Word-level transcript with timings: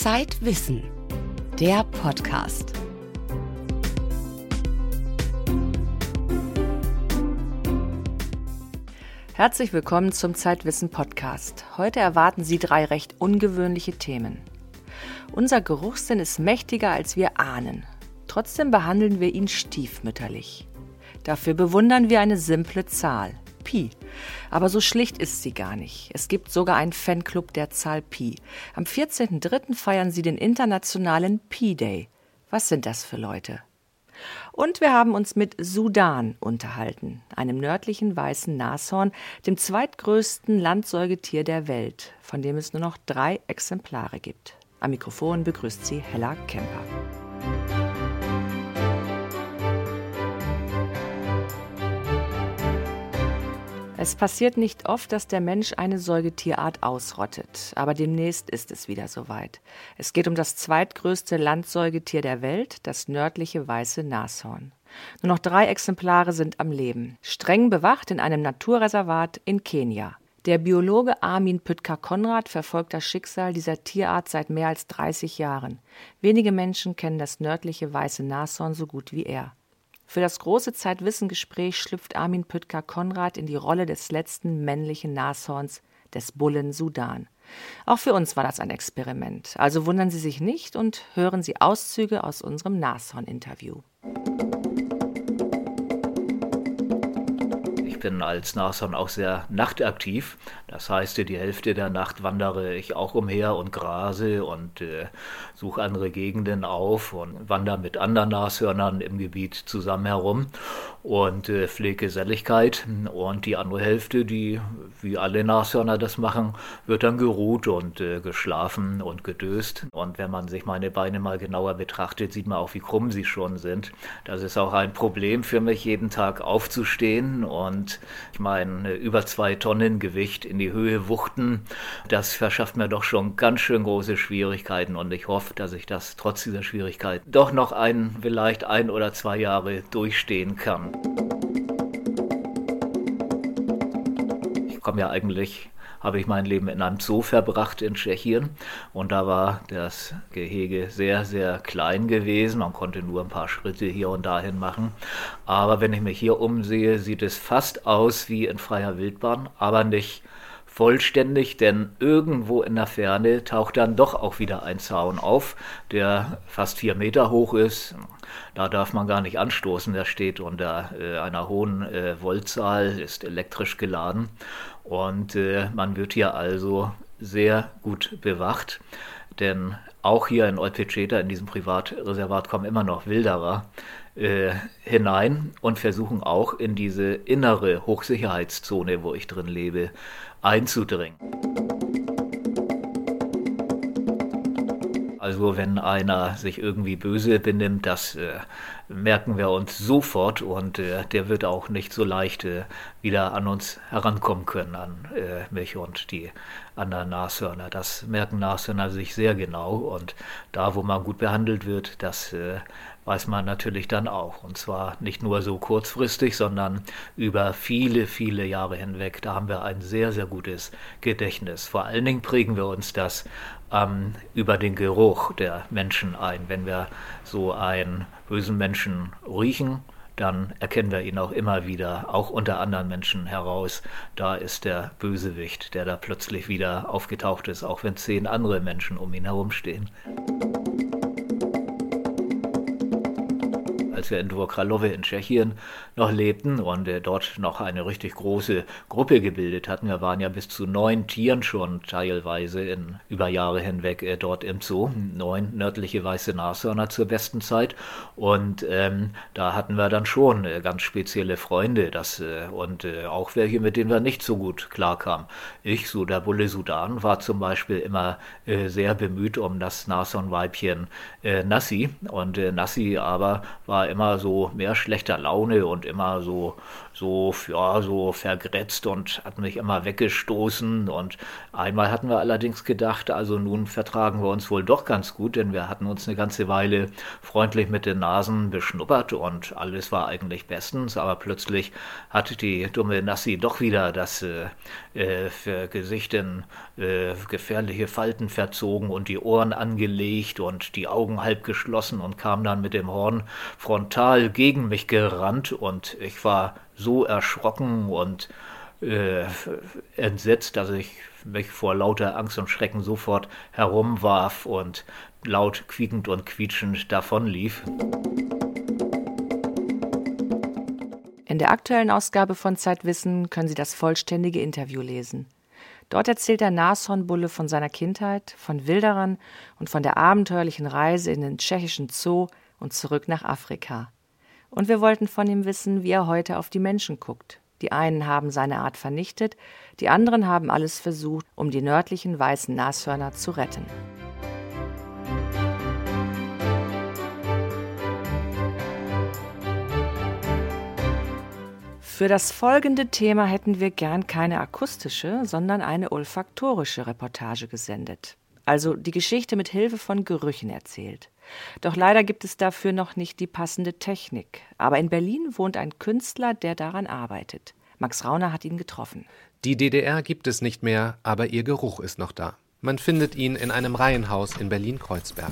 Zeitwissen, 0.00 0.84
der 1.58 1.82
Podcast. 1.82 2.72
Herzlich 9.32 9.72
willkommen 9.72 10.12
zum 10.12 10.36
Zeitwissen 10.36 10.90
Podcast. 10.90 11.64
Heute 11.78 11.98
erwarten 11.98 12.44
Sie 12.44 12.60
drei 12.60 12.84
recht 12.84 13.16
ungewöhnliche 13.18 13.90
Themen. 13.90 14.38
Unser 15.32 15.60
Geruchssinn 15.60 16.20
ist 16.20 16.38
mächtiger, 16.38 16.92
als 16.92 17.16
wir 17.16 17.40
ahnen. 17.40 17.84
Trotzdem 18.28 18.70
behandeln 18.70 19.18
wir 19.18 19.34
ihn 19.34 19.48
stiefmütterlich. 19.48 20.68
Dafür 21.24 21.54
bewundern 21.54 22.08
wir 22.08 22.20
eine 22.20 22.36
simple 22.36 22.86
Zahl, 22.86 23.34
Pi. 23.64 23.90
Aber 24.50 24.68
so 24.68 24.80
schlicht 24.80 25.18
ist 25.18 25.42
sie 25.42 25.52
gar 25.52 25.76
nicht. 25.76 26.10
Es 26.14 26.28
gibt 26.28 26.50
sogar 26.50 26.76
einen 26.76 26.92
Fanclub 26.92 27.52
der 27.52 27.70
Zahl 27.70 28.02
Pi. 28.02 28.36
Am 28.74 28.84
14.03. 28.84 29.74
feiern 29.74 30.10
sie 30.10 30.22
den 30.22 30.38
internationalen 30.38 31.38
Pi 31.48 31.74
Day. 31.74 32.08
Was 32.50 32.68
sind 32.68 32.86
das 32.86 33.04
für 33.04 33.16
Leute? 33.16 33.60
Und 34.52 34.80
wir 34.80 34.92
haben 34.92 35.14
uns 35.14 35.36
mit 35.36 35.54
Sudan 35.60 36.36
unterhalten, 36.40 37.22
einem 37.34 37.58
nördlichen 37.58 38.16
weißen 38.16 38.56
Nashorn, 38.56 39.12
dem 39.46 39.56
zweitgrößten 39.56 40.58
Landsäugetier 40.58 41.44
der 41.44 41.68
Welt, 41.68 42.12
von 42.20 42.42
dem 42.42 42.56
es 42.56 42.72
nur 42.72 42.82
noch 42.82 42.96
drei 43.06 43.40
Exemplare 43.46 44.18
gibt. 44.18 44.56
Am 44.80 44.90
Mikrofon 44.90 45.44
begrüßt 45.44 45.86
sie 45.86 45.98
Hella 45.98 46.34
Kemper. 46.46 47.87
Es 54.00 54.14
passiert 54.14 54.56
nicht 54.56 54.88
oft, 54.88 55.10
dass 55.10 55.26
der 55.26 55.40
Mensch 55.40 55.72
eine 55.76 55.98
Säugetierart 55.98 56.84
ausrottet, 56.84 57.72
aber 57.74 57.94
demnächst 57.94 58.48
ist 58.48 58.70
es 58.70 58.86
wieder 58.86 59.08
soweit. 59.08 59.60
Es 59.96 60.12
geht 60.12 60.28
um 60.28 60.36
das 60.36 60.54
zweitgrößte 60.54 61.36
Landsäugetier 61.36 62.20
der 62.20 62.40
Welt, 62.40 62.76
das 62.86 63.08
nördliche 63.08 63.66
weiße 63.66 64.04
Nashorn. 64.04 64.70
Nur 65.20 65.32
noch 65.32 65.40
drei 65.40 65.66
Exemplare 65.66 66.32
sind 66.32 66.60
am 66.60 66.70
Leben, 66.70 67.18
streng 67.22 67.70
bewacht 67.70 68.12
in 68.12 68.20
einem 68.20 68.40
Naturreservat 68.40 69.40
in 69.44 69.64
Kenia. 69.64 70.16
Der 70.46 70.58
Biologe 70.58 71.20
Armin 71.20 71.58
Püttker-Konrad 71.58 72.48
verfolgt 72.48 72.94
das 72.94 73.02
Schicksal 73.02 73.52
dieser 73.52 73.82
Tierart 73.82 74.28
seit 74.28 74.48
mehr 74.48 74.68
als 74.68 74.86
30 74.86 75.38
Jahren. 75.38 75.80
Wenige 76.20 76.52
Menschen 76.52 76.94
kennen 76.94 77.18
das 77.18 77.40
nördliche 77.40 77.92
weiße 77.92 78.22
Nashorn 78.22 78.74
so 78.74 78.86
gut 78.86 79.12
wie 79.12 79.24
er. 79.24 79.54
Für 80.10 80.20
das 80.20 80.38
große 80.38 80.72
Zeitwissen-Gespräch 80.72 81.78
schlüpft 81.78 82.16
Armin 82.16 82.44
Püttker-Konrad 82.44 83.36
in 83.36 83.44
die 83.44 83.56
Rolle 83.56 83.84
des 83.84 84.10
letzten 84.10 84.64
männlichen 84.64 85.12
Nashorns, 85.12 85.82
des 86.14 86.32
Bullen 86.32 86.72
Sudan. 86.72 87.28
Auch 87.84 87.98
für 87.98 88.14
uns 88.14 88.34
war 88.34 88.42
das 88.42 88.58
ein 88.58 88.70
Experiment. 88.70 89.54
Also 89.58 89.84
wundern 89.84 90.08
Sie 90.08 90.18
sich 90.18 90.40
nicht 90.40 90.76
und 90.76 91.04
hören 91.12 91.42
Sie 91.42 91.60
Auszüge 91.60 92.24
aus 92.24 92.40
unserem 92.40 92.78
Nashorn-Interview. 92.78 93.82
Bin 98.00 98.22
als 98.22 98.54
Nashorn 98.54 98.94
auch 98.94 99.08
sehr 99.08 99.44
nachtaktiv. 99.48 100.36
Das 100.66 100.90
heißt, 100.90 101.16
die 101.18 101.38
Hälfte 101.38 101.74
der 101.74 101.90
Nacht 101.90 102.22
wandere 102.22 102.74
ich 102.74 102.94
auch 102.94 103.14
umher 103.14 103.56
und 103.56 103.72
grase 103.72 104.44
und 104.44 104.80
äh, 104.80 105.06
suche 105.54 105.82
andere 105.82 106.10
Gegenden 106.10 106.64
auf 106.64 107.12
und 107.12 107.48
wandere 107.48 107.78
mit 107.78 107.96
anderen 107.96 108.28
Nashörnern 108.28 109.00
im 109.00 109.18
Gebiet 109.18 109.54
zusammen 109.54 110.06
herum 110.06 110.46
und 111.02 111.48
äh, 111.48 111.68
pflege 111.68 112.06
Geselligkeit. 112.06 112.86
Und 113.12 113.46
die 113.46 113.56
andere 113.56 113.80
Hälfte, 113.80 114.24
die 114.24 114.60
wie 115.00 115.16
alle 115.16 115.44
Nashörner 115.44 115.96
das 115.96 116.18
machen, 116.18 116.54
wird 116.86 117.02
dann 117.02 117.18
geruht 117.18 117.66
und 117.66 118.00
äh, 118.00 118.20
geschlafen 118.20 119.00
und 119.00 119.24
gedöst. 119.24 119.86
Und 119.92 120.18
wenn 120.18 120.30
man 120.30 120.48
sich 120.48 120.66
meine 120.66 120.90
Beine 120.90 121.18
mal 121.20 121.38
genauer 121.38 121.74
betrachtet, 121.74 122.32
sieht 122.32 122.46
man 122.46 122.58
auch, 122.58 122.74
wie 122.74 122.80
krumm 122.80 123.10
sie 123.10 123.24
schon 123.24 123.58
sind. 123.58 123.92
Das 124.24 124.42
ist 124.42 124.58
auch 124.58 124.72
ein 124.72 124.92
Problem 124.92 125.44
für 125.44 125.60
mich, 125.60 125.84
jeden 125.84 126.10
Tag 126.10 126.40
aufzustehen 126.40 127.44
und 127.44 127.87
ich 128.32 128.38
meine, 128.38 128.92
über 128.94 129.26
zwei 129.26 129.54
Tonnen 129.54 129.98
Gewicht 129.98 130.44
in 130.44 130.58
die 130.58 130.72
Höhe 130.72 131.08
wuchten, 131.08 131.62
das 132.08 132.34
verschafft 132.34 132.76
mir 132.76 132.88
doch 132.88 133.04
schon 133.04 133.36
ganz 133.36 133.60
schön 133.60 133.84
große 133.84 134.16
Schwierigkeiten 134.16 134.96
und 134.96 135.12
ich 135.12 135.28
hoffe, 135.28 135.54
dass 135.54 135.72
ich 135.72 135.86
das 135.86 136.16
trotz 136.16 136.44
dieser 136.44 136.62
Schwierigkeiten 136.62 137.30
doch 137.30 137.52
noch 137.52 137.72
ein, 137.72 138.16
vielleicht 138.20 138.64
ein 138.64 138.90
oder 138.90 139.12
zwei 139.12 139.36
Jahre 139.38 139.82
durchstehen 139.90 140.56
kann. 140.56 140.92
Ich 144.68 144.80
komme 144.80 145.00
ja 145.00 145.10
eigentlich 145.10 145.70
habe 146.00 146.20
ich 146.20 146.26
mein 146.26 146.44
Leben 146.44 146.68
in 146.68 146.82
einem 146.82 147.00
Zoo 147.00 147.22
verbracht 147.22 147.82
in 147.82 147.94
Tschechien 147.94 148.50
und 148.92 149.12
da 149.12 149.26
war 149.26 149.60
das 149.68 150.14
Gehege 150.32 150.90
sehr, 150.90 151.24
sehr 151.24 151.58
klein 151.58 152.08
gewesen. 152.08 152.60
Man 152.60 152.72
konnte 152.72 153.02
nur 153.02 153.22
ein 153.22 153.28
paar 153.28 153.48
Schritte 153.48 153.86
hier 153.86 154.08
und 154.10 154.26
dahin 154.26 154.58
machen. 154.58 154.92
Aber 155.46 155.80
wenn 155.80 155.92
ich 155.92 156.00
mich 156.00 156.18
hier 156.18 156.40
umsehe, 156.40 156.98
sieht 156.98 157.22
es 157.22 157.36
fast 157.36 157.86
aus 157.86 158.28
wie 158.28 158.46
in 158.46 158.58
freier 158.58 158.98
Wildbahn, 158.98 159.48
aber 159.58 159.84
nicht 159.84 160.22
vollständig, 160.78 161.56
denn 161.56 161.90
irgendwo 161.98 162.62
in 162.62 162.76
der 162.76 162.86
Ferne 162.86 163.42
taucht 163.42 163.76
dann 163.76 163.96
doch 163.96 164.14
auch 164.14 164.38
wieder 164.38 164.62
ein 164.62 164.78
Zaun 164.78 165.18
auf, 165.18 165.56
der 165.90 166.38
fast 166.46 166.78
vier 166.78 166.94
Meter 166.94 167.32
hoch 167.32 167.52
ist. 167.54 167.96
Da 168.54 168.68
darf 168.68 168.92
man 168.92 169.08
gar 169.08 169.20
nicht 169.20 169.40
anstoßen, 169.40 169.92
der 169.92 170.04
steht 170.04 170.38
unter 170.38 170.90
äh, 170.96 171.18
einer 171.18 171.48
hohen 171.48 171.82
äh, 171.82 172.14
Voltzahl, 172.22 173.00
ist 173.00 173.24
elektrisch 173.24 173.76
geladen 173.76 174.28
und 174.84 175.34
äh, 175.34 175.68
man 175.74 175.96
wird 175.96 176.12
hier 176.12 176.34
also 176.34 176.92
sehr 177.18 177.72
gut 177.82 178.20
bewacht, 178.20 178.78
denn 179.40 179.74
auch 180.02 180.28
hier 180.28 180.48
in 180.48 180.60
Olpeceta, 180.60 181.18
in 181.18 181.28
diesem 181.28 181.46
Privatreservat, 181.46 182.48
kommen 182.48 182.64
immer 182.64 182.84
noch 182.84 183.08
Wilderer 183.08 183.64
äh, 184.18 184.52
hinein 184.82 185.52
und 185.60 185.78
versuchen 185.78 186.22
auch 186.22 186.54
in 186.54 186.74
diese 186.74 187.14
innere 187.14 187.86
Hochsicherheitszone, 187.86 189.02
wo 189.02 189.14
ich 189.14 189.26
drin 189.26 189.46
lebe, 189.46 189.90
einzudringen. 190.42 191.16
Also 195.28 195.58
wenn 195.58 195.78
einer 195.78 196.36
sich 196.36 196.58
irgendwie 196.58 196.96
böse 196.96 197.38
benimmt, 197.38 197.84
das 197.84 198.14
äh, 198.14 198.38
merken 198.88 199.36
wir 199.36 199.50
uns 199.50 199.76
sofort 199.76 200.40
und 200.40 200.78
äh, 200.78 201.04
der 201.12 201.28
wird 201.28 201.44
auch 201.44 201.68
nicht 201.68 201.92
so 201.92 202.02
leicht 202.02 202.46
äh, 202.46 202.64
wieder 203.02 203.34
an 203.34 203.46
uns 203.46 203.78
herankommen 203.90 204.46
können, 204.46 204.74
an 204.74 205.06
äh, 205.14 205.44
mich 205.50 205.76
und 205.76 206.12
die 206.12 206.30
anderen 206.76 207.10
Nashörner. 207.10 207.68
Das 207.68 208.06
merken 208.06 208.38
Nashörner 208.38 208.88
sich 208.88 209.14
sehr 209.14 209.34
genau 209.34 209.72
und 209.74 210.14
da, 210.52 210.74
wo 210.74 210.82
man 210.82 211.04
gut 211.04 211.18
behandelt 211.18 211.66
wird, 211.66 212.02
das 212.02 212.32
äh, 212.32 212.60
weiß 213.08 213.26
man 213.26 213.44
natürlich 213.46 213.88
dann 213.88 214.06
auch. 214.06 214.44
Und 214.44 214.56
zwar 214.58 214.96
nicht 215.00 215.22
nur 215.22 215.42
so 215.42 215.58
kurzfristig, 215.58 216.36
sondern 216.36 216.82
über 217.16 217.54
viele, 217.54 218.06
viele 218.06 218.44
Jahre 218.44 218.76
hinweg. 218.76 219.22
Da 219.22 219.34
haben 219.34 219.48
wir 219.48 219.62
ein 219.62 219.80
sehr, 219.80 220.12
sehr 220.12 220.26
gutes 220.26 220.72
Gedächtnis. 221.00 221.66
Vor 221.66 221.86
allen 221.86 222.04
Dingen 222.04 222.20
prägen 222.20 222.56
wir 222.56 222.66
uns 222.66 222.92
das 222.92 223.24
ähm, 223.72 224.14
über 224.34 224.58
den 224.58 224.74
Geruch 224.74 225.32
der 225.34 225.64
Menschen 225.70 226.14
ein. 226.16 226.48
Wenn 226.48 226.66
wir 226.66 226.88
so 227.24 227.52
einen 227.52 228.06
bösen 228.28 228.56
Menschen 228.56 229.12
riechen, 229.26 229.80
dann 230.16 230.52
erkennen 230.58 230.90
wir 230.90 231.02
ihn 231.02 231.18
auch 231.18 231.30
immer 231.30 231.66
wieder, 231.66 232.12
auch 232.12 232.30
unter 232.30 232.58
anderen 232.58 232.88
Menschen 232.88 233.26
heraus. 233.26 233.82
Da 234.16 234.34
ist 234.34 234.64
der 234.64 234.90
Bösewicht, 234.98 235.74
der 235.74 235.84
da 235.84 235.96
plötzlich 235.96 236.48
wieder 236.48 236.92
aufgetaucht 236.92 237.46
ist, 237.48 237.62
auch 237.62 237.84
wenn 237.84 237.96
zehn 237.96 238.26
andere 238.26 238.60
Menschen 238.60 238.98
um 238.98 239.14
ihn 239.14 239.24
herumstehen. 239.24 239.90
Als 243.98 244.10
wir 244.10 244.20
in 244.20 244.28
Dvorkralove 244.28 244.88
in 244.88 245.02
Tschechien 245.02 245.54
noch 245.96 246.12
lebten 246.12 246.60
und 246.60 246.88
äh, 246.88 247.00
dort 247.00 247.34
noch 247.38 247.60
eine 247.60 247.84
richtig 247.84 248.14
große 248.14 248.64
Gruppe 248.88 249.20
gebildet 249.20 249.68
hatten. 249.68 249.88
Wir 249.88 250.00
waren 250.00 250.20
ja 250.20 250.28
bis 250.28 250.48
zu 250.48 250.66
neun 250.66 251.06
Tieren 251.06 251.42
schon 251.42 251.82
teilweise 251.82 252.62
in, 252.62 253.00
über 253.08 253.28
Jahre 253.28 253.60
hinweg 253.60 254.02
äh, 254.02 254.16
dort 254.16 254.44
im 254.44 254.60
Zoo. 254.60 254.90
Neun 255.16 255.56
nördliche 255.56 256.02
weiße 256.02 256.32
Nashörner 256.34 256.88
zur 256.88 257.06
besten 257.06 257.40
Zeit. 257.40 257.74
Und 258.16 258.64
ähm, 258.68 259.10
da 259.34 259.54
hatten 259.54 259.74
wir 259.74 259.88
dann 259.88 260.06
schon 260.06 260.44
äh, 260.44 260.60
ganz 260.62 260.82
spezielle 260.82 261.36
Freunde 261.36 261.90
das, 261.90 262.20
äh, 262.20 262.46
und 262.50 262.84
äh, 262.84 263.06
auch 263.06 263.34
welche, 263.34 263.60
mit 263.60 263.76
denen 263.76 263.90
wir 263.90 264.00
nicht 264.00 264.22
so 264.22 264.36
gut 264.36 264.70
klarkamen. 264.70 265.26
Ich, 265.64 265.90
so 265.90 266.04
der 266.04 266.20
Bulle 266.20 266.48
Sudan, 266.48 267.02
war 267.02 267.18
zum 267.18 267.40
Beispiel 267.40 267.78
immer 267.78 268.18
äh, 268.46 268.68
sehr 268.68 268.94
bemüht 268.94 269.36
um 269.36 269.58
das 269.58 269.86
Nashornweibchen 269.88 270.86
Nassi. 271.44 271.90
Und 272.08 272.36
Nassi 272.36 272.96
aber 272.96 273.42
war 273.66 273.87
immer 273.88 274.18
so 274.18 274.50
mehr 274.54 274.74
schlechter 274.74 275.18
Laune 275.18 275.66
und 275.66 275.84
immer 275.84 276.22
so, 276.22 276.56
so, 276.98 277.32
ja, 277.46 277.80
so 277.80 278.12
vergrätzt 278.12 278.86
und 278.86 279.22
hat 279.24 279.38
mich 279.38 279.56
immer 279.56 279.84
weggestoßen. 279.84 280.88
Und 280.88 281.16
einmal 281.52 281.90
hatten 281.90 282.08
wir 282.08 282.18
allerdings 282.18 282.64
gedacht, 282.64 283.10
also 283.10 283.38
nun 283.38 283.66
vertragen 283.66 284.20
wir 284.22 284.28
uns 284.28 284.50
wohl 284.50 284.64
doch 284.64 284.84
ganz 284.84 285.14
gut, 285.14 285.36
denn 285.36 285.52
wir 285.52 285.68
hatten 285.68 285.86
uns 285.86 286.08
eine 286.08 286.16
ganze 286.16 286.48
Weile 286.48 286.90
freundlich 287.22 287.68
mit 287.68 287.86
den 287.86 288.00
Nasen 288.00 288.50
beschnuppert 288.50 289.12
und 289.12 289.56
alles 289.56 289.92
war 289.92 290.08
eigentlich 290.08 290.46
bestens. 290.46 290.96
Aber 290.96 291.16
plötzlich 291.16 291.72
hat 292.10 292.40
die 292.42 292.68
dumme 292.72 293.00
Nassi 293.00 293.38
doch 293.38 293.60
wieder 293.60 293.92
das 293.92 294.22
äh, 294.22 294.48
äh 294.94 295.68
Gesicht 295.68 296.14
in 296.14 296.44
äh, 296.76 297.14
gefährliche 297.28 297.86
Falten 297.86 298.28
verzogen 298.28 298.90
und 298.90 299.08
die 299.08 299.18
Ohren 299.18 299.52
angelegt 299.52 300.40
und 300.40 300.74
die 300.74 300.88
Augen 300.88 301.22
halb 301.22 301.44
geschlossen 301.44 302.00
und 302.00 302.18
kam 302.18 302.42
dann 302.42 302.60
mit 302.60 302.74
dem 302.74 302.88
Horn 302.88 303.22
frontal 303.56 304.30
gegen 304.30 304.68
mich 304.68 304.88
gerannt 304.88 305.52
und 305.52 305.96
ich 306.00 306.24
war 306.24 306.54
so 306.78 307.04
erschrocken 307.04 307.88
und 307.88 308.28
äh, 308.80 309.24
entsetzt, 309.96 310.56
dass 310.56 310.70
ich 310.70 310.96
mich 311.24 311.50
vor 311.50 311.74
lauter 311.74 312.16
Angst 312.16 312.38
und 312.38 312.48
Schrecken 312.48 312.80
sofort 312.80 313.28
herumwarf 313.50 314.46
und 314.46 314.84
laut 315.24 315.64
quiekend 315.66 316.08
und 316.08 316.24
quietschend 316.24 316.90
davonlief. 316.92 317.62
In 321.24 321.38
der 321.38 321.50
aktuellen 321.50 321.90
Ausgabe 321.90 322.34
von 322.34 322.56
Zeitwissen 322.56 323.30
können 323.30 323.48
Sie 323.48 323.54
das 323.54 323.74
vollständige 323.74 324.40
Interview 324.40 324.80
lesen. 324.80 325.26
Dort 325.90 326.08
erzählt 326.08 326.40
der 326.40 326.50
Nashornbulle 326.50 327.28
von 327.28 327.48
seiner 327.48 327.68
Kindheit, 327.68 328.34
von 328.36 328.66
Wilderern 328.66 329.18
und 329.58 329.70
von 329.70 329.82
der 329.82 329.96
abenteuerlichen 329.96 330.66
Reise 330.66 331.10
in 331.10 331.22
den 331.22 331.38
tschechischen 331.38 331.88
Zoo 331.88 332.28
und 332.60 332.72
zurück 332.72 333.08
nach 333.08 333.24
Afrika. 333.24 333.90
Und 334.50 334.68
wir 334.68 334.80
wollten 334.80 335.08
von 335.08 335.26
ihm 335.28 335.44
wissen, 335.44 335.82
wie 335.82 335.90
er 335.90 336.06
heute 336.06 336.38
auf 336.38 336.50
die 336.50 336.58
Menschen 336.58 337.00
guckt. 337.00 337.40
Die 337.60 337.72
einen 337.72 338.06
haben 338.06 338.30
seine 338.30 338.58
Art 338.58 338.76
vernichtet, 338.76 339.36
die 339.80 339.88
anderen 339.88 340.26
haben 340.26 340.50
alles 340.50 340.78
versucht, 340.78 341.26
um 341.34 341.50
die 341.50 341.62
nördlichen 341.62 342.18
weißen 342.18 342.54
Nashörner 342.54 343.12
zu 343.12 343.32
retten. 343.32 343.66
Für 351.80 352.06
das 352.06 352.30
folgende 352.30 352.86
Thema 352.86 353.26
hätten 353.26 353.58
wir 353.58 353.72
gern 353.72 354.06
keine 354.06 354.38
akustische, 354.38 355.22
sondern 355.24 355.60
eine 355.60 355.90
olfaktorische 355.90 356.86
Reportage 356.86 357.48
gesendet. 357.48 358.16
Also 358.44 358.74
die 358.74 358.92
Geschichte 358.92 359.34
mit 359.34 359.48
Hilfe 359.48 359.78
von 359.78 360.04
Gerüchen 360.04 360.48
erzählt. 360.48 361.10
Doch 361.60 361.76
leider 361.76 362.04
gibt 362.04 362.24
es 362.24 362.36
dafür 362.36 362.72
noch 362.72 362.96
nicht 362.96 363.20
die 363.20 363.26
passende 363.26 363.74
Technik. 363.74 364.42
Aber 364.56 364.78
in 364.78 364.88
Berlin 364.88 365.30
wohnt 365.32 365.56
ein 365.56 365.78
Künstler, 365.78 366.34
der 366.34 366.54
daran 366.54 366.86
arbeitet. 366.86 367.54
Max 367.78 368.04
Rauner 368.04 368.32
hat 368.32 368.44
ihn 368.44 368.58
getroffen. 368.58 369.06
Die 369.44 369.56
DDR 369.56 370.02
gibt 370.02 370.26
es 370.26 370.42
nicht 370.42 370.62
mehr, 370.62 370.98
aber 371.02 371.28
ihr 371.28 371.44
Geruch 371.44 371.80
ist 371.80 371.98
noch 371.98 372.12
da. 372.12 372.36
Man 372.60 372.78
findet 372.78 373.14
ihn 373.14 373.36
in 373.36 373.52
einem 373.52 373.76
Reihenhaus 373.76 374.36
in 374.36 374.48
Berlin-Kreuzberg. 374.48 375.30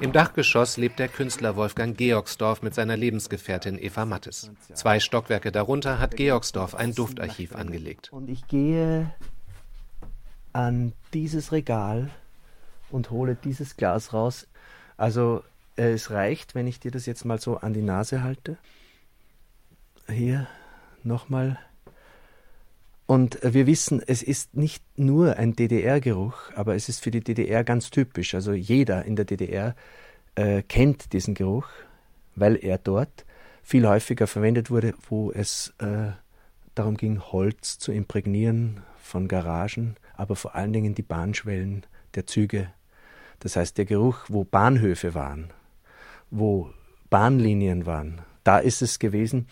Im 0.00 0.12
Dachgeschoss 0.12 0.76
lebt 0.76 0.98
der 0.98 1.08
Künstler 1.08 1.56
Wolfgang 1.56 1.96
Georgsdorf 1.96 2.60
mit 2.60 2.74
seiner 2.74 2.96
Lebensgefährtin 2.96 3.78
Eva 3.78 4.04
Mattes. 4.04 4.50
Zwei 4.74 5.00
Stockwerke 5.00 5.52
darunter 5.52 5.98
hat 5.98 6.16
Georgsdorf 6.16 6.74
ein 6.74 6.94
Duftarchiv 6.94 7.54
angelegt. 7.54 8.12
Und 8.12 8.28
ich 8.28 8.46
gehe 8.48 9.14
an 10.54 10.92
dieses 11.12 11.52
Regal 11.52 12.10
und 12.90 13.10
hole 13.10 13.36
dieses 13.36 13.76
Glas 13.76 14.14
raus. 14.14 14.48
Also 14.96 15.44
es 15.76 16.10
reicht, 16.10 16.54
wenn 16.54 16.66
ich 16.66 16.80
dir 16.80 16.90
das 16.90 17.04
jetzt 17.04 17.24
mal 17.24 17.38
so 17.38 17.58
an 17.58 17.74
die 17.74 17.82
Nase 17.82 18.22
halte. 18.22 18.56
Hier 20.08 20.46
nochmal 21.02 21.58
und 23.06 23.38
wir 23.42 23.66
wissen, 23.66 24.02
es 24.06 24.22
ist 24.22 24.56
nicht 24.56 24.82
nur 24.96 25.36
ein 25.36 25.54
DDR-Geruch, 25.54 26.52
aber 26.54 26.74
es 26.74 26.88
ist 26.88 27.02
für 27.02 27.10
die 27.10 27.20
DDR 27.20 27.62
ganz 27.62 27.90
typisch. 27.90 28.34
Also 28.34 28.52
jeder 28.52 29.04
in 29.04 29.14
der 29.14 29.26
DDR 29.26 29.74
äh, 30.36 30.62
kennt 30.62 31.12
diesen 31.12 31.34
Geruch, 31.34 31.68
weil 32.34 32.56
er 32.56 32.78
dort 32.78 33.26
viel 33.62 33.86
häufiger 33.86 34.26
verwendet 34.26 34.70
wurde, 34.70 34.94
wo 35.08 35.30
es 35.30 35.74
äh, 35.78 36.12
darum 36.74 36.96
ging, 36.96 37.20
Holz 37.20 37.78
zu 37.78 37.92
imprägnieren 37.92 38.82
von 38.98 39.28
Garagen, 39.28 39.96
aber 40.14 40.36
vor 40.36 40.54
allen 40.54 40.72
Dingen 40.72 40.94
die 40.94 41.02
Bahnschwellen 41.02 41.86
der 42.14 42.26
Züge. 42.26 42.72
Das 43.40 43.56
heißt, 43.56 43.76
der 43.78 43.84
Geruch, 43.84 44.24
wo 44.28 44.44
Bahnhöfe 44.44 45.14
waren, 45.14 45.52
wo 46.30 46.70
Bahnlinien 47.10 47.86
waren, 47.86 48.22
da 48.42 48.58
ist 48.58 48.82
es 48.82 48.98
gewesen, 48.98 49.48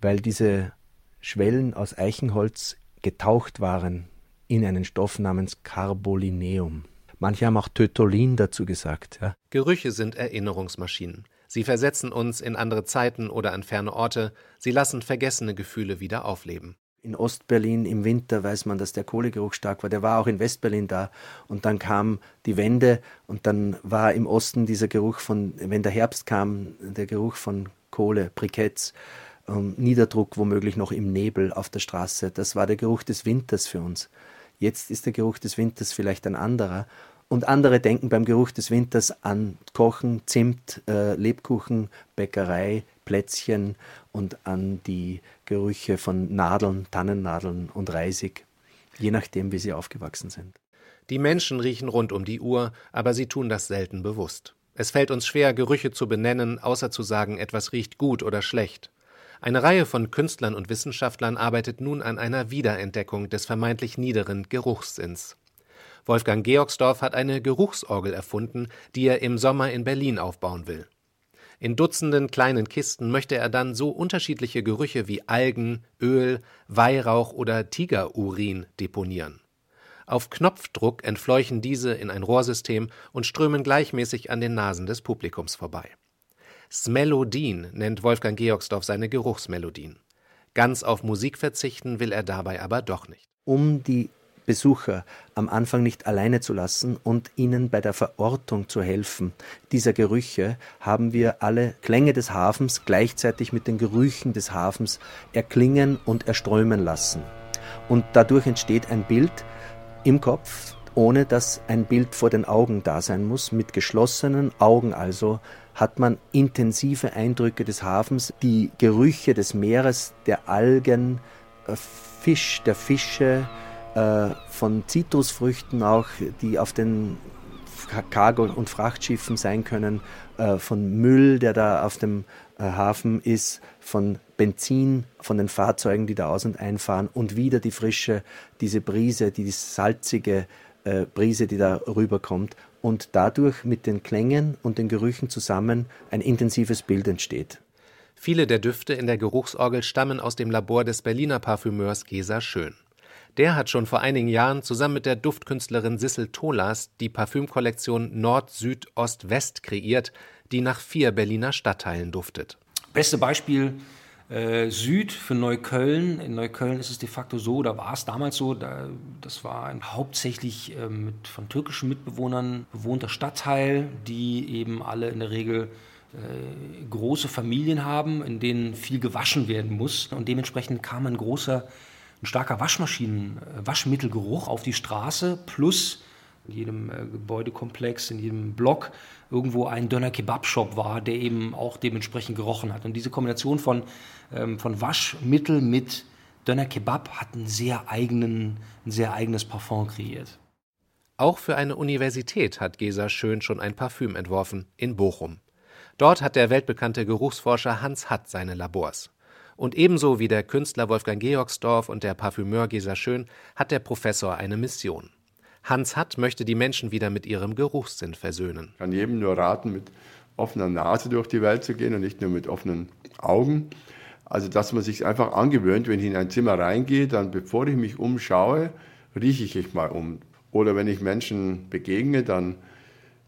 weil 0.00 0.20
diese 0.20 0.72
Schwellen 1.20 1.74
aus 1.74 1.96
Eichenholz 1.96 2.76
getaucht 3.02 3.60
waren 3.60 4.08
in 4.48 4.64
einen 4.64 4.84
Stoff 4.84 5.18
namens 5.18 5.62
Carbolineum. 5.62 6.84
Manche 7.18 7.46
haben 7.46 7.56
auch 7.56 7.68
Tötolin 7.68 8.36
dazu 8.36 8.66
gesagt. 8.66 9.20
Ja. 9.22 9.36
Gerüche 9.50 9.92
sind 9.92 10.16
Erinnerungsmaschinen. 10.16 11.24
Sie 11.52 11.64
versetzen 11.64 12.12
uns 12.12 12.40
in 12.40 12.56
andere 12.56 12.82
Zeiten 12.86 13.28
oder 13.28 13.52
an 13.52 13.62
ferne 13.62 13.92
Orte. 13.92 14.32
Sie 14.58 14.70
lassen 14.70 15.02
vergessene 15.02 15.54
Gefühle 15.54 16.00
wieder 16.00 16.24
aufleben. 16.24 16.76
In 17.02 17.14
Ostberlin 17.14 17.84
im 17.84 18.04
Winter 18.04 18.42
weiß 18.42 18.64
man, 18.64 18.78
dass 18.78 18.94
der 18.94 19.04
Kohlegeruch 19.04 19.52
stark 19.52 19.82
war. 19.82 19.90
Der 19.90 20.00
war 20.00 20.18
auch 20.18 20.26
in 20.26 20.38
Westberlin 20.38 20.88
da. 20.88 21.10
Und 21.48 21.66
dann 21.66 21.78
kam 21.78 22.20
die 22.46 22.56
Wende 22.56 23.02
und 23.26 23.46
dann 23.46 23.76
war 23.82 24.14
im 24.14 24.26
Osten 24.26 24.64
dieser 24.64 24.88
Geruch 24.88 25.18
von, 25.18 25.52
wenn 25.58 25.82
der 25.82 25.92
Herbst 25.92 26.24
kam, 26.24 26.68
der 26.80 27.04
Geruch 27.04 27.34
von 27.34 27.68
Kohle, 27.90 28.30
Briketts 28.34 28.94
ähm, 29.46 29.74
Niederdruck 29.76 30.38
womöglich 30.38 30.78
noch 30.78 30.90
im 30.90 31.12
Nebel 31.12 31.52
auf 31.52 31.68
der 31.68 31.80
Straße. 31.80 32.30
Das 32.30 32.56
war 32.56 32.66
der 32.66 32.76
Geruch 32.76 33.02
des 33.02 33.26
Winters 33.26 33.66
für 33.66 33.82
uns. 33.82 34.08
Jetzt 34.58 34.90
ist 34.90 35.04
der 35.04 35.12
Geruch 35.12 35.36
des 35.36 35.58
Winters 35.58 35.92
vielleicht 35.92 36.26
ein 36.26 36.36
anderer. 36.36 36.86
Und 37.32 37.48
andere 37.48 37.80
denken 37.80 38.10
beim 38.10 38.26
Geruch 38.26 38.50
des 38.50 38.70
Winters 38.70 39.24
an 39.24 39.56
Kochen, 39.72 40.20
Zimt, 40.26 40.82
äh, 40.86 41.14
Lebkuchen, 41.14 41.88
Bäckerei, 42.14 42.84
Plätzchen 43.06 43.76
und 44.12 44.36
an 44.46 44.82
die 44.86 45.22
Gerüche 45.46 45.96
von 45.96 46.36
Nadeln, 46.36 46.86
Tannennadeln 46.90 47.70
und 47.72 47.90
Reisig, 47.90 48.44
je 48.98 49.10
nachdem, 49.10 49.50
wie 49.50 49.58
sie 49.58 49.72
aufgewachsen 49.72 50.28
sind. 50.28 50.54
Die 51.08 51.18
Menschen 51.18 51.58
riechen 51.60 51.88
rund 51.88 52.12
um 52.12 52.26
die 52.26 52.38
Uhr, 52.38 52.74
aber 52.92 53.14
sie 53.14 53.28
tun 53.28 53.48
das 53.48 53.66
selten 53.66 54.02
bewusst. 54.02 54.54
Es 54.74 54.90
fällt 54.90 55.10
uns 55.10 55.24
schwer, 55.26 55.54
Gerüche 55.54 55.90
zu 55.90 56.06
benennen, 56.06 56.58
außer 56.58 56.90
zu 56.90 57.02
sagen, 57.02 57.38
etwas 57.38 57.72
riecht 57.72 57.96
gut 57.96 58.22
oder 58.22 58.42
schlecht. 58.42 58.90
Eine 59.40 59.62
Reihe 59.62 59.86
von 59.86 60.10
Künstlern 60.10 60.54
und 60.54 60.68
Wissenschaftlern 60.68 61.38
arbeitet 61.38 61.80
nun 61.80 62.02
an 62.02 62.18
einer 62.18 62.50
Wiederentdeckung 62.50 63.30
des 63.30 63.46
vermeintlich 63.46 63.96
niederen 63.96 64.50
Geruchssinns. 64.50 65.38
Wolfgang 66.04 66.44
Georgsdorf 66.44 67.00
hat 67.02 67.14
eine 67.14 67.40
Geruchsorgel 67.40 68.12
erfunden, 68.12 68.68
die 68.94 69.06
er 69.06 69.22
im 69.22 69.38
Sommer 69.38 69.70
in 69.70 69.84
Berlin 69.84 70.18
aufbauen 70.18 70.66
will. 70.66 70.86
In 71.60 71.76
Dutzenden 71.76 72.28
kleinen 72.28 72.68
Kisten 72.68 73.10
möchte 73.10 73.36
er 73.36 73.48
dann 73.48 73.76
so 73.76 73.90
unterschiedliche 73.90 74.64
Gerüche 74.64 75.06
wie 75.06 75.28
Algen, 75.28 75.84
Öl, 76.00 76.40
Weihrauch 76.66 77.32
oder 77.32 77.70
Tigerurin 77.70 78.66
deponieren. 78.80 79.40
Auf 80.04 80.28
Knopfdruck 80.28 81.04
entfleuchen 81.04 81.60
diese 81.60 81.94
in 81.94 82.10
ein 82.10 82.24
Rohrsystem 82.24 82.90
und 83.12 83.26
strömen 83.26 83.62
gleichmäßig 83.62 84.30
an 84.30 84.40
den 84.40 84.54
Nasen 84.54 84.86
des 84.86 85.02
Publikums 85.02 85.54
vorbei. 85.54 85.88
Smelodien 86.68 87.68
nennt 87.72 88.02
Wolfgang 88.02 88.36
Georgsdorf 88.36 88.82
seine 88.82 89.08
Geruchsmelodien. 89.08 90.00
Ganz 90.54 90.82
auf 90.82 91.02
Musik 91.04 91.38
verzichten 91.38 92.00
will 92.00 92.10
er 92.10 92.24
dabei 92.24 92.60
aber 92.60 92.82
doch 92.82 93.08
nicht. 93.08 93.28
Um 93.44 93.84
die 93.84 94.10
Besucher 94.46 95.04
am 95.34 95.48
Anfang 95.48 95.82
nicht 95.82 96.06
alleine 96.06 96.40
zu 96.40 96.52
lassen 96.52 96.98
und 97.02 97.30
ihnen 97.36 97.70
bei 97.70 97.80
der 97.80 97.92
Verortung 97.92 98.68
zu 98.68 98.82
helfen 98.82 99.32
dieser 99.70 99.92
Gerüche, 99.92 100.58
haben 100.80 101.12
wir 101.12 101.42
alle 101.42 101.74
Klänge 101.82 102.12
des 102.12 102.32
Hafens 102.32 102.84
gleichzeitig 102.84 103.52
mit 103.52 103.66
den 103.66 103.78
Gerüchen 103.78 104.32
des 104.32 104.52
Hafens 104.52 105.00
erklingen 105.32 105.98
und 106.04 106.26
erströmen 106.28 106.84
lassen. 106.84 107.22
Und 107.88 108.04
dadurch 108.12 108.46
entsteht 108.46 108.90
ein 108.90 109.04
Bild 109.04 109.32
im 110.04 110.20
Kopf, 110.20 110.74
ohne 110.94 111.24
dass 111.24 111.62
ein 111.68 111.84
Bild 111.84 112.14
vor 112.14 112.30
den 112.30 112.44
Augen 112.44 112.82
da 112.82 113.00
sein 113.00 113.24
muss, 113.24 113.52
mit 113.52 113.72
geschlossenen 113.72 114.52
Augen 114.58 114.92
also 114.92 115.40
hat 115.74 115.98
man 115.98 116.18
intensive 116.32 117.14
Eindrücke 117.14 117.64
des 117.64 117.82
Hafens, 117.82 118.34
die 118.42 118.70
Gerüche 118.78 119.32
des 119.32 119.54
Meeres, 119.54 120.12
der 120.26 120.48
Algen, 120.48 121.20
äh, 121.66 121.76
Fisch, 122.20 122.62
der 122.64 122.74
Fische, 122.74 123.48
äh, 123.94 124.30
von 124.48 124.84
Zitrusfrüchten 124.86 125.82
auch, 125.82 126.08
die 126.40 126.58
auf 126.58 126.72
den 126.72 127.18
Cargo- 128.10 128.44
und 128.44 128.70
Frachtschiffen 128.70 129.36
sein 129.36 129.64
können, 129.64 130.00
äh, 130.38 130.58
von 130.58 130.96
Müll, 130.96 131.38
der 131.38 131.52
da 131.52 131.84
auf 131.84 131.98
dem 131.98 132.24
Hafen 132.58 133.20
ist, 133.20 133.60
von 133.80 134.18
Benzin, 134.36 135.04
von 135.20 135.36
den 135.36 135.48
Fahrzeugen, 135.48 136.06
die 136.06 136.14
da 136.14 136.28
aus 136.28 136.44
und 136.44 136.60
einfahren 136.60 137.08
und 137.12 137.34
wieder 137.34 137.58
die 137.58 137.70
frische, 137.70 138.22
diese 138.60 138.80
Brise, 138.80 139.32
die 139.32 139.50
salzige 139.50 140.46
äh, 140.84 141.06
Brise, 141.06 141.46
die 141.46 141.58
da 141.58 141.80
rüberkommt 141.86 142.56
und 142.80 143.10
dadurch 143.12 143.64
mit 143.64 143.86
den 143.86 144.02
Klängen 144.02 144.56
und 144.62 144.78
den 144.78 144.88
Gerüchen 144.88 145.28
zusammen 145.28 145.86
ein 146.10 146.20
intensives 146.20 146.82
Bild 146.82 147.06
entsteht. 147.06 147.60
Viele 148.14 148.46
der 148.46 148.58
Düfte 148.58 148.94
in 148.94 149.06
der 149.06 149.18
Geruchsorgel 149.18 149.82
stammen 149.82 150.20
aus 150.20 150.36
dem 150.36 150.50
Labor 150.50 150.84
des 150.84 151.02
Berliner 151.02 151.38
Parfümeurs 151.38 152.04
Gesa 152.04 152.40
Schön. 152.40 152.74
Der 153.38 153.56
hat 153.56 153.70
schon 153.70 153.86
vor 153.86 154.00
einigen 154.00 154.28
Jahren 154.28 154.62
zusammen 154.62 154.94
mit 154.94 155.06
der 155.06 155.16
Duftkünstlerin 155.16 155.98
Sissel 155.98 156.28
Tolas 156.28 156.90
die 157.00 157.08
Parfümkollektion 157.08 158.20
Nord, 158.20 158.50
Süd, 158.50 158.86
Ost, 158.94 159.30
West 159.30 159.62
kreiert, 159.62 160.12
die 160.52 160.60
nach 160.60 160.80
vier 160.80 161.12
Berliner 161.12 161.52
Stadtteilen 161.52 162.12
duftet. 162.12 162.58
Beste 162.92 163.16
Beispiel 163.16 163.72
äh, 164.28 164.68
Süd 164.70 165.12
für 165.12 165.34
Neukölln. 165.34 166.20
In 166.20 166.34
Neukölln 166.34 166.78
ist 166.78 166.90
es 166.90 166.98
de 166.98 167.08
facto 167.08 167.38
so, 167.38 167.62
da 167.62 167.78
war 167.78 167.94
es 167.94 168.04
damals 168.04 168.36
so, 168.36 168.52
da, 168.52 168.90
das 169.22 169.44
war 169.44 169.64
ein 169.64 169.82
hauptsächlich 169.82 170.76
äh, 170.76 170.90
mit, 170.90 171.26
von 171.26 171.48
türkischen 171.48 171.88
Mitbewohnern 171.88 172.66
bewohnter 172.70 173.08
Stadtteil, 173.08 173.88
die 174.06 174.56
eben 174.56 174.82
alle 174.82 175.08
in 175.08 175.20
der 175.20 175.30
Regel 175.30 175.70
äh, 176.12 176.84
große 176.90 177.28
Familien 177.28 177.82
haben, 177.86 178.22
in 178.22 178.40
denen 178.40 178.74
viel 178.74 179.00
gewaschen 179.00 179.48
werden 179.48 179.74
muss. 179.74 180.08
Und 180.08 180.28
dementsprechend 180.28 180.82
kam 180.82 181.06
ein 181.06 181.16
großer, 181.16 181.66
ein 182.22 182.26
starker 182.26 182.60
Waschmaschinen, 182.60 183.38
äh, 183.38 183.66
Waschmittelgeruch 183.66 184.48
auf 184.48 184.62
die 184.62 184.72
Straße, 184.72 185.38
plus 185.46 186.02
in 186.46 186.54
jedem 186.54 186.90
äh, 186.90 187.06
Gebäudekomplex, 187.06 188.10
in 188.10 188.18
jedem 188.18 188.52
Block 188.54 188.92
irgendwo 189.30 189.66
ein 189.66 189.88
Döner-Kebab-Shop 189.88 190.76
war, 190.76 191.00
der 191.00 191.14
eben 191.14 191.54
auch 191.54 191.76
dementsprechend 191.76 192.36
gerochen 192.36 192.72
hat. 192.72 192.84
Und 192.84 192.94
diese 192.94 193.10
Kombination 193.10 193.58
von, 193.58 193.82
ähm, 194.32 194.58
von 194.58 194.80
Waschmittel 194.80 195.60
mit 195.60 196.04
Döner-Kebab 196.46 197.08
hat 197.10 197.34
einen 197.34 197.46
sehr 197.46 197.88
eigenen, 197.88 198.58
ein 198.84 198.90
sehr 198.90 199.12
eigenes 199.14 199.44
Parfum 199.44 199.86
kreiert. 199.86 200.38
Auch 201.16 201.38
für 201.38 201.56
eine 201.56 201.76
Universität 201.76 202.60
hat 202.60 202.78
Gesa 202.78 203.08
Schön 203.08 203.42
schon 203.42 203.60
ein 203.60 203.74
Parfüm 203.74 204.16
entworfen, 204.16 204.66
in 204.76 204.96
Bochum. 204.96 205.38
Dort 205.98 206.22
hat 206.22 206.34
der 206.34 206.50
weltbekannte 206.50 207.06
Geruchsforscher 207.06 207.80
Hans 207.80 208.10
Hatt 208.10 208.28
seine 208.28 208.54
Labors. 208.54 209.10
Und 209.56 209.74
ebenso 209.74 210.18
wie 210.18 210.28
der 210.28 210.42
Künstler 210.42 210.88
Wolfgang 210.88 211.20
Georgsdorf 211.20 211.88
und 211.88 212.02
der 212.02 212.14
Parfümeur 212.14 212.68
Gesa 212.68 212.96
Schön 212.96 213.26
hat 213.54 213.70
der 213.70 213.78
Professor 213.78 214.36
eine 214.36 214.56
Mission. 214.56 215.10
Hans 215.64 215.96
Hatt 215.96 216.18
möchte 216.18 216.44
die 216.44 216.54
Menschen 216.54 216.90
wieder 216.90 217.10
mit 217.10 217.26
ihrem 217.26 217.54
Geruchssinn 217.54 218.14
versöhnen. 218.14 218.70
Ich 218.72 218.78
kann 218.78 218.92
jedem 218.92 219.20
nur 219.20 219.38
raten, 219.38 219.72
mit 219.72 219.92
offener 220.36 220.68
Nase 220.68 221.08
durch 221.08 221.28
die 221.28 221.42
Welt 221.42 221.64
zu 221.64 221.74
gehen 221.74 221.94
und 221.94 222.00
nicht 222.00 222.20
nur 222.20 222.30
mit 222.30 222.48
offenen 222.48 222.88
Augen. 223.18 223.70
Also, 224.24 224.48
dass 224.48 224.72
man 224.72 224.82
sich 224.82 225.04
einfach 225.04 225.32
angewöhnt, 225.32 225.88
wenn 225.88 226.00
ich 226.00 226.06
in 226.06 226.16
ein 226.16 226.30
Zimmer 226.30 226.58
reingehe, 226.58 227.06
dann 227.06 227.30
bevor 227.30 227.66
ich 227.66 227.76
mich 227.76 227.98
umschaue, 227.98 228.70
rieche 229.14 229.44
ich 229.44 229.54
mich 229.54 229.74
mal 229.74 229.90
um. 229.90 230.20
Oder 230.50 230.74
wenn 230.74 230.88
ich 230.88 231.00
Menschen 231.00 231.68
begegne, 231.68 232.22
dann 232.22 232.56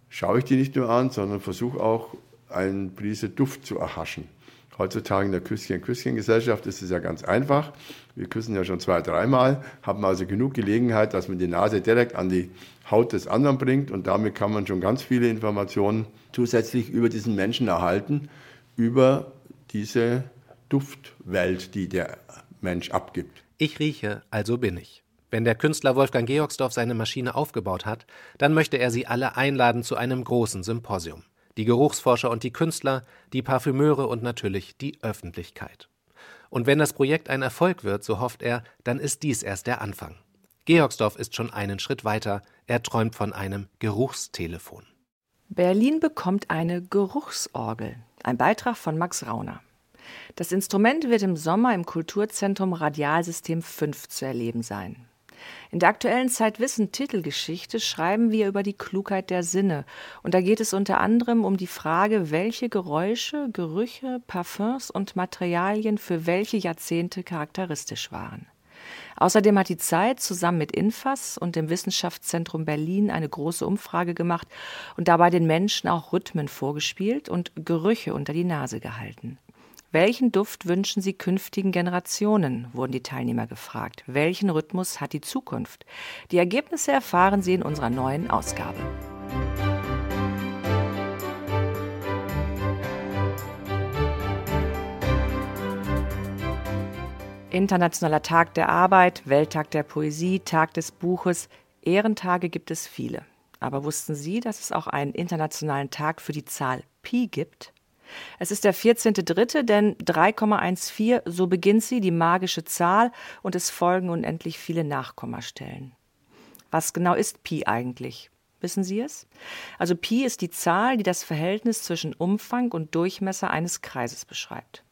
schaue 0.09 0.39
ich 0.39 0.45
die 0.45 0.57
nicht 0.57 0.75
nur 0.77 0.89
an, 0.89 1.11
sondern 1.11 1.41
versuche 1.41 1.79
auch 1.79 2.15
eine 2.49 2.89
Prise 2.89 3.29
Duft 3.29 3.67
zu 3.67 3.79
erhaschen. 3.79 4.29
Heutzutage 4.77 5.27
in 5.27 5.33
der 5.33 5.41
Küsschen-Küsschen-Gesellschaft 5.41 6.67
ist 6.67 6.83
es 6.83 6.91
ja 6.91 6.99
ganz 6.99 7.23
einfach. 7.23 7.73
Wir 8.17 8.29
küssen 8.29 8.57
ja 8.57 8.65
schon 8.65 8.81
zwei, 8.81 9.01
dreimal, 9.03 9.63
haben 9.83 10.05
also 10.05 10.27
genug 10.27 10.55
Gelegenheit, 10.55 11.15
dass 11.15 11.29
man 11.29 11.39
die 11.39 11.47
Nase 11.47 11.81
direkt 11.81 12.17
an 12.17 12.29
die 12.29 12.51
Haut 12.91 13.13
des 13.13 13.29
anderen 13.29 13.59
bringt 13.59 13.91
und 13.91 14.07
damit 14.07 14.35
kann 14.35 14.53
man 14.53 14.67
schon 14.67 14.81
ganz 14.81 15.03
viele 15.03 15.29
Informationen 15.29 16.07
zusätzlich 16.33 16.91
über 16.91 17.09
diesen 17.09 17.35
Menschen 17.35 17.69
erhalten, 17.69 18.29
über 18.77 19.33
diese 19.71 20.25
Duftwelt, 20.69 21.75
die 21.75 21.89
der 21.89 22.19
Mensch 22.61 22.91
abgibt. 22.91 23.45
Ich 23.59 23.79
rieche, 23.79 24.23
also 24.31 24.59
bin 24.59 24.77
ich. 24.77 25.05
Wenn 25.31 25.45
der 25.45 25.55
Künstler 25.55 25.97
Wolfgang 25.97 26.27
Georgsdorf 26.27 26.73
seine 26.73 26.95
Maschine 26.95 27.35
aufgebaut 27.35 27.87
hat, 27.87 28.07
dann 28.39 28.55
möchte 28.55 28.77
er 28.77 28.91
sie 28.91 29.07
alle 29.07 29.37
einladen 29.37 29.83
zu 29.83 29.97
einem 29.97 30.23
großen 30.23 30.63
Symposium. 30.63 31.25
Die 31.57 31.65
Geruchsforscher 31.65 32.31
und 32.31 32.43
die 32.43 32.53
Künstler, 32.53 33.05
die 33.33 33.43
Parfümeure 33.43 34.07
und 34.07 34.23
natürlich 34.23 34.77
die 34.77 34.99
Öffentlichkeit. 35.03 35.89
Und 36.51 36.67
wenn 36.67 36.79
das 36.79 36.93
Projekt 36.93 37.31
ein 37.31 37.43
Erfolg 37.43 37.85
wird, 37.85 38.05
so 38.05 38.21
hofft 38.21 38.43
er, 38.43 38.63
dann 38.85 38.99
ist 38.99 39.23
dies 39.23 39.43
erst 39.43 39.67
der 39.67 39.81
Anfang. 39.81 40.17
Georgsdorf 40.67 41.17
ist 41.17 41.37
schon 41.37 41.53
einen 41.53 41.79
Schritt 41.79 42.05
weiter. 42.05 42.43
Er 42.67 42.83
träumt 42.83 43.15
von 43.15 43.33
einem 43.33 43.69
Geruchstelefon. 43.81 44.85
Berlin 45.49 46.01
bekommt 46.01 46.51
eine 46.51 46.83
Geruchsorgel. 46.83 47.97
Ein 48.23 48.39
Beitrag 48.39 48.77
von 48.77 48.97
Max 48.97 49.27
Rauner. 49.27 49.61
Das 50.37 50.53
Instrument 50.53 51.09
wird 51.09 51.23
im 51.23 51.37
Sommer 51.37 51.75
im 51.75 51.85
Kulturzentrum 51.85 52.73
Radialsystem 52.73 53.63
5 53.63 54.09
zu 54.09 54.25
erleben 54.25 54.63
sein. 54.63 55.07
In 55.71 55.79
der 55.79 55.89
aktuellen 55.89 56.29
Zeitwissen 56.29 56.93
Titelgeschichte 56.93 57.81
schreiben 57.81 58.31
wir 58.31 58.49
über 58.49 58.63
die 58.63 58.73
Klugheit 58.73 59.31
der 59.31 59.43
Sinne. 59.43 59.85
Und 60.23 60.35
da 60.35 60.41
geht 60.41 60.61
es 60.61 60.73
unter 60.73 61.01
anderem 61.01 61.45
um 61.45 61.57
die 61.57 61.67
Frage, 61.67 62.31
welche 62.31 62.69
Geräusche, 62.69 63.49
Gerüche, 63.53 64.21
Parfums 64.27 64.91
und 64.91 65.17
Materialien 65.17 65.99
für 65.99 66.27
welche 66.27 66.57
Jahrzehnte 66.57 67.23
charakteristisch 67.23 68.13
waren. 68.13 68.47
Außerdem 69.17 69.59
hat 69.59 69.69
die 69.69 69.77
Zeit 69.77 70.21
zusammen 70.21 70.59
mit 70.59 70.73
Infas 70.73 71.39
und 71.39 71.57
dem 71.57 71.71
Wissenschaftszentrum 71.71 72.65
Berlin 72.65 73.11
eine 73.11 73.29
große 73.29 73.67
Umfrage 73.67 74.15
gemacht 74.15 74.49
und 74.97 75.09
dabei 75.09 75.31
den 75.31 75.47
Menschen 75.47 75.89
auch 75.89 76.13
Rhythmen 76.13 76.49
vorgespielt 76.49 77.29
und 77.29 77.53
Gerüche 77.57 78.15
unter 78.15 78.33
die 78.33 78.45
Nase 78.45 78.81
gehalten. 78.81 79.39
Welchen 79.95 80.33
Duft 80.33 80.67
wünschen 80.67 81.03
Sie 81.03 81.13
künftigen 81.13 81.71
Generationen? 81.71 82.67
wurden 82.73 82.91
die 82.91 83.05
Teilnehmer 83.05 83.47
gefragt. 83.47 84.03
Welchen 84.09 84.51
Rhythmus 84.51 85.01
hat 85.01 85.13
die 85.13 85.21
Zukunft? 85.21 85.87
Die 86.33 86.39
Ergebnisse 86.39 86.91
erfahren 86.91 87.43
Sie 87.43 87.55
in 87.55 87.63
unserer 87.63 87.91
neuen 87.91 88.29
Ausgabe. 88.29 88.77
Internationaler 97.51 98.23
Tag 98.23 98.53
der 98.55 98.71
Arbeit, 98.71 99.23
Welttag 99.27 99.71
der 99.71 99.85
Poesie, 99.85 100.41
Tag 100.41 100.75
des 100.75 100.91
Buches, 100.91 101.49
Ehrentage 101.83 102.49
gibt 102.49 102.73
es 102.73 102.89
viele. 102.89 103.23
Aber 103.61 103.85
wussten 103.85 104.17
Sie, 104.17 104.41
dass 104.41 104.59
es 104.59 104.73
auch 104.73 104.89
einen 104.89 105.13
internationalen 105.13 105.91
Tag 105.91 106.21
für 106.21 106.33
die 106.33 106.45
Zahl 106.45 106.83
Pi 107.03 107.29
gibt? 107.29 107.73
Es 108.39 108.51
ist 108.51 108.65
der 108.65 108.75
14.3., 108.75 109.63
denn 109.63 109.97
3,14, 109.97 111.23
so 111.25 111.47
beginnt 111.47 111.83
sie, 111.83 112.01
die 112.01 112.11
magische 112.11 112.65
Zahl, 112.65 113.13
und 113.43 113.55
es 113.55 113.71
folgen 113.71 114.11
unendlich 114.11 114.59
viele 114.59 114.85
Nachkommastellen. 114.85 115.93
Was 116.71 116.93
genau 116.93 117.15
ist 117.15 117.43
Pi 117.45 117.67
eigentlich? 117.67 118.31
Wissen 118.61 118.83
Sie 118.83 119.01
es? 119.01 119.27
Also 119.79 119.95
Pi 119.95 120.25
ist 120.25 120.41
die 120.41 120.51
Zahl, 120.51 120.97
die 120.97 121.03
das 121.03 121.23
Verhältnis 121.23 121.83
zwischen 121.83 122.15
Umfang 122.15 122.73
und 122.73 122.95
Durchmesser 122.95 123.51
eines 123.51 123.83
Kreises 123.83 124.25
beschreibt. 124.25 124.83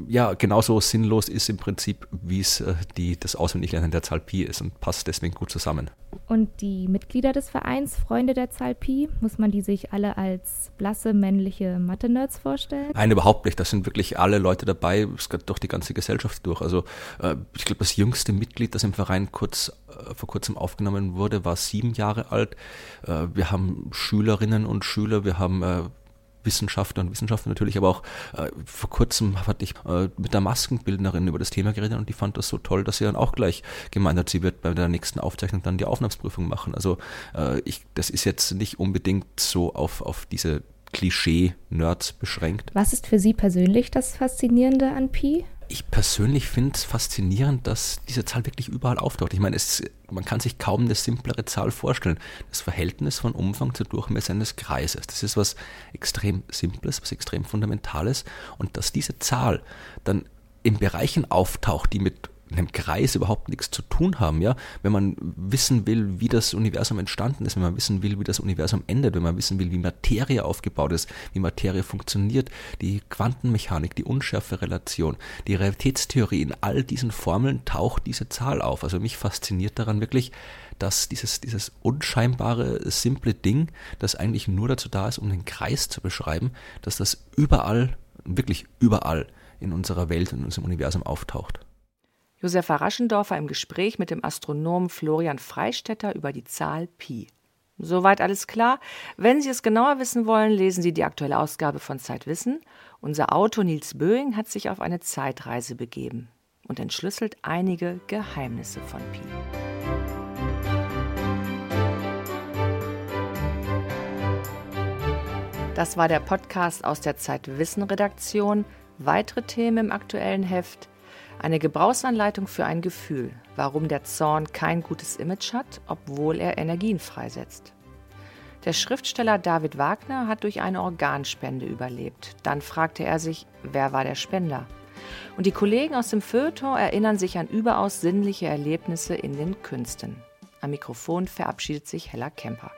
ja 0.08 0.34
genauso 0.34 0.80
sinnlos 0.80 1.30
ist 1.30 1.48
im 1.48 1.58
Prinzip, 1.58 2.08
wie 2.12 2.40
es 2.40 2.60
äh, 2.60 2.74
das 3.20 3.36
Auswendiglernen 3.36 3.92
der 3.92 4.02
Zahl 4.02 4.22
ist 4.32 4.62
und 4.62 4.80
passt 4.80 5.06
deswegen 5.06 5.36
gut 5.36 5.52
zusammen. 5.52 5.92
Und 6.28 6.62
die 6.62 6.88
Mitglieder 6.88 7.34
des 7.34 7.50
Vereins 7.50 7.96
Freunde 7.96 8.34
der 8.34 8.50
Zahl 8.50 8.76
muss 9.22 9.38
man 9.38 9.52
die 9.52 9.62
sich 9.76 9.94
alle 9.94 10.18
als 10.18 10.72
blasse 10.78 11.14
männliche 11.14 11.80
Mathe-Nerds 11.80 12.38
vorstellen? 12.38 12.92
Nein, 12.94 13.12
überhaupt 13.12 13.46
nicht. 13.46 13.60
Das 13.60 13.70
sind 13.70 13.86
wirklich 13.86 14.18
alle 14.20 14.38
Leute 14.38 14.66
dabei, 14.66 15.08
es 15.18 15.30
geht 15.30 15.50
durch 15.50 15.60
die 15.60 15.68
ganze 15.68 15.94
Gesellschaft 15.94 16.46
durch. 16.46 16.62
Also 16.62 16.86
äh, 17.22 17.36
ich 17.56 17.66
glaube, 17.66 17.80
das 17.80 17.96
jüngste 17.96 18.34
Mitglied, 18.34 18.76
das 18.76 18.84
im 18.84 18.94
Verein 18.94 19.32
kurz 19.32 19.72
äh, 19.90 20.14
vor 20.16 20.28
kurzem 20.28 20.58
aufgenommen 20.58 21.16
wurde, 21.16 21.46
war 21.46 21.56
sieben 21.56 21.94
Jahre 21.94 22.32
alt. 22.32 22.56
Äh, 23.06 23.28
wir 23.34 23.52
haben 23.52 23.90
Schülerinnen 23.92 24.66
und 24.66 24.86
Schüler, 24.86 25.26
wir 25.26 25.40
haben 25.40 25.92
Wissenschaftler 26.46 27.04
und 27.04 27.12
Wissenschaftler 27.12 27.50
natürlich, 27.50 27.78
aber 27.78 27.90
auch 27.90 28.04
äh, 28.38 28.50
vor 28.66 28.90
kurzem 28.90 29.46
hatte 29.46 29.64
ich 29.64 29.74
äh, 29.86 30.10
mit 30.18 30.34
der 30.34 30.42
Maskenbildnerin 30.42 31.28
über 31.28 31.40
das 31.40 31.50
Thema 31.50 31.74
geredet 31.74 31.98
und 31.98 32.10
die 32.10 32.14
fand 32.14 32.38
das 32.38 32.48
so 32.48 32.58
toll, 32.58 32.84
dass 32.84 32.98
sie 32.98 33.06
dann 33.06 33.16
auch 33.16 33.34
gleich 33.34 33.64
gemeint 33.92 34.20
hat, 34.20 34.30
sie 34.30 34.44
wird 34.44 34.62
bei 34.62 34.74
der 34.74 34.88
nächsten 34.88 35.20
Aufzeichnung 35.20 35.62
dann 35.64 35.78
die 35.78 35.86
Aufnahmsprüfung 35.86 36.48
machen. 36.48 36.76
Also 36.76 36.98
äh, 37.36 37.60
ich, 37.66 37.86
das 37.96 38.10
ist 38.10 38.24
jetzt 38.24 38.54
nicht 38.54 38.80
unbedingt 38.80 39.40
so 39.40 39.74
auf, 39.74 40.02
auf 40.02 40.26
diese 40.26 40.64
Klischee-Nerds 40.94 42.14
beschränkt. 42.14 42.72
Was 42.74 42.94
ist 42.94 43.08
für 43.08 43.20
Sie 43.20 43.34
persönlich 43.34 43.92
das 43.92 44.16
Faszinierende 44.16 44.92
an 44.92 45.12
Pi? 45.12 45.44
Ich 45.68 45.90
persönlich 45.90 46.48
finde 46.48 46.76
es 46.76 46.84
faszinierend, 46.84 47.66
dass 47.66 48.00
diese 48.08 48.24
Zahl 48.24 48.46
wirklich 48.46 48.68
überall 48.68 49.00
auftaucht. 49.00 49.34
Ich 49.34 49.40
meine, 49.40 49.58
man 50.12 50.24
kann 50.24 50.40
sich 50.40 50.60
kaum 50.60 50.86
eine 50.86 50.94
simplere 50.94 51.46
Zahl 51.46 51.72
vorstellen. 51.72 52.20
Das 52.50 52.62
Verhältnis 52.62 53.20
von 53.20 53.32
Umfang 53.32 53.74
zu 53.74 53.84
Durchmesser 53.84 54.34
eines 54.34 54.56
Kreises, 54.56 55.08
das 55.08 55.24
ist 55.24 55.38
was 55.38 55.56
extrem 55.94 56.44
Simples, 56.52 57.02
was 57.02 57.12
extrem 57.12 57.46
Fundamentales. 57.46 58.26
Und 58.58 58.78
dass 58.78 58.92
diese 58.92 59.18
Zahl 59.18 59.64
dann 60.04 60.26
in 60.62 60.78
Bereichen 60.78 61.30
auftaucht, 61.32 61.94
die 61.94 62.00
mit 62.00 62.30
einem 62.52 62.72
Kreis 62.72 63.16
überhaupt 63.16 63.50
nichts 63.50 63.72
zu 63.72 63.82
tun 63.82 64.20
haben, 64.20 64.42
ja. 64.42 64.56
Wenn 64.84 64.92
man 64.92 65.16
wissen 65.20 65.88
will, 65.88 66.20
wie 66.20 66.28
das 66.28 66.54
Universum 66.54 67.00
entstanden 67.00 67.46
ist, 67.46 67.56
wenn 67.56 67.64
man 67.64 67.76
wissen 67.76 68.04
will, 68.04 68.20
wie 68.20 68.24
das 68.24 68.40
Universum 68.40 68.84
endet, 68.88 69.16
wenn 69.16 69.24
man 69.24 69.38
wissen 69.38 69.58
will, 69.58 69.72
wie 69.72 69.78
Materie 69.78 70.46
aufgebaut 70.46 70.92
ist, 70.92 71.10
wie 71.34 71.40
Materie 71.40 71.84
funktioniert, 71.84 72.50
die 72.82 73.02
Quantenmechanik, 73.10 73.96
die 73.96 74.04
Unschärferelation, 74.04 75.18
die 75.48 75.56
Realitätstheorie, 75.56 76.42
in 76.42 76.54
all 76.62 76.84
diesen 76.84 77.12
Formeln 77.12 77.66
taucht 77.66 78.06
diese 78.06 78.30
Zahl 78.30 78.62
auf. 78.62 78.84
Also 78.84 79.00
mich 79.00 79.18
fasziniert 79.18 79.80
daran 79.80 80.00
wirklich, 80.00 80.32
dass 80.78 81.10
dieses, 81.10 81.42
dieses 81.42 81.72
unscheinbare, 81.82 82.92
simple 82.92 83.34
Ding, 83.34 83.70
das 84.00 84.16
eigentlich 84.16 84.48
nur 84.48 84.68
dazu 84.68 84.90
da 84.90 85.08
ist, 85.08 85.18
um 85.18 85.30
den 85.30 85.46
Kreis 85.46 85.90
zu 85.90 86.02
beschreiben, 86.02 86.52
dass 86.82 86.98
das 86.98 87.26
überall, 87.36 87.98
wirklich 88.24 88.66
überall 88.80 89.28
in 89.60 89.74
unserer 89.74 90.10
Welt, 90.10 90.34
in 90.34 90.44
unserem 90.44 90.66
Universum 90.66 91.04
auftaucht. 91.04 91.60
Josefa 92.46 92.76
Raschendorfer 92.76 93.40
im 93.40 93.48
Gespräch 93.48 93.98
mit 93.98 94.12
dem 94.12 94.24
Astronomen 94.24 94.90
Florian 94.90 95.40
Freistetter 95.40 96.14
über 96.14 96.32
die 96.32 96.44
Zahl 96.44 96.86
Pi. 96.86 97.26
Soweit 97.80 98.22
alles 98.22 98.46
klar. 98.46 98.80
Wenn 99.18 99.42
Sie 99.42 99.50
es 99.50 99.64
genauer 99.64 99.98
wissen 99.98 100.28
wollen, 100.28 100.52
lesen 100.52 100.84
Sie 100.84 100.94
die 100.94 101.04
aktuelle 101.04 101.40
Ausgabe 101.40 101.80
von 101.80 101.98
Zeitwissen. 101.98 102.62
Unser 103.02 103.34
Autor 103.34 103.64
Nils 103.64 103.98
Böing 103.98 104.38
hat 104.38 104.48
sich 104.48 104.70
auf 104.70 104.80
eine 104.80 105.00
Zeitreise 105.00 105.74
begeben 105.74 106.28
und 106.68 106.80
entschlüsselt 106.80 107.36
einige 107.42 108.00
Geheimnisse 108.06 108.80
von 108.82 109.02
Pi. 109.12 109.22
Das 115.74 115.98
war 115.98 116.08
der 116.08 116.20
Podcast 116.20 116.86
aus 116.86 117.02
der 117.02 117.18
Zeitwissen-Redaktion. 117.18 118.66
Weitere 119.00 119.42
Themen 119.42 119.88
im 119.88 119.92
aktuellen 119.92 120.44
Heft 120.44 120.90
eine 121.46 121.60
Gebrauchsanleitung 121.60 122.48
für 122.48 122.66
ein 122.66 122.82
Gefühl, 122.82 123.30
warum 123.56 123.88
der 123.88 124.04
Zorn 124.04 124.52
kein 124.52 124.82
gutes 124.82 125.16
Image 125.16 125.54
hat, 125.54 125.80
obwohl 125.86 126.42
er 126.42 126.58
Energien 126.58 126.98
freisetzt. 126.98 127.72
Der 128.66 128.74
Schriftsteller 128.74 129.38
David 129.38 129.78
Wagner 129.78 130.28
hat 130.28 130.44
durch 130.44 130.62
eine 130.62 130.82
Organspende 130.82 131.68
überlebt. 131.68 132.36
Dann 132.42 132.62
fragte 132.62 133.04
er 133.04 133.20
sich, 133.20 133.46
wer 133.62 133.94
war 133.94 134.04
der 134.04 134.16
Spender? 134.16 134.66
Und 135.38 135.46
die 135.46 135.52
Kollegen 135.52 135.94
aus 135.94 136.10
dem 136.10 136.24
Feuilleton 136.24 136.80
erinnern 136.80 137.20
sich 137.20 137.38
an 137.38 137.46
überaus 137.48 138.02
sinnliche 138.02 138.48
Erlebnisse 138.48 139.14
in 139.14 139.38
den 139.38 139.62
Künsten. 139.62 140.16
Am 140.62 140.72
Mikrofon 140.72 141.28
verabschiedet 141.28 141.88
sich 141.88 142.12
Hella 142.12 142.32
Kemper. 142.32 142.72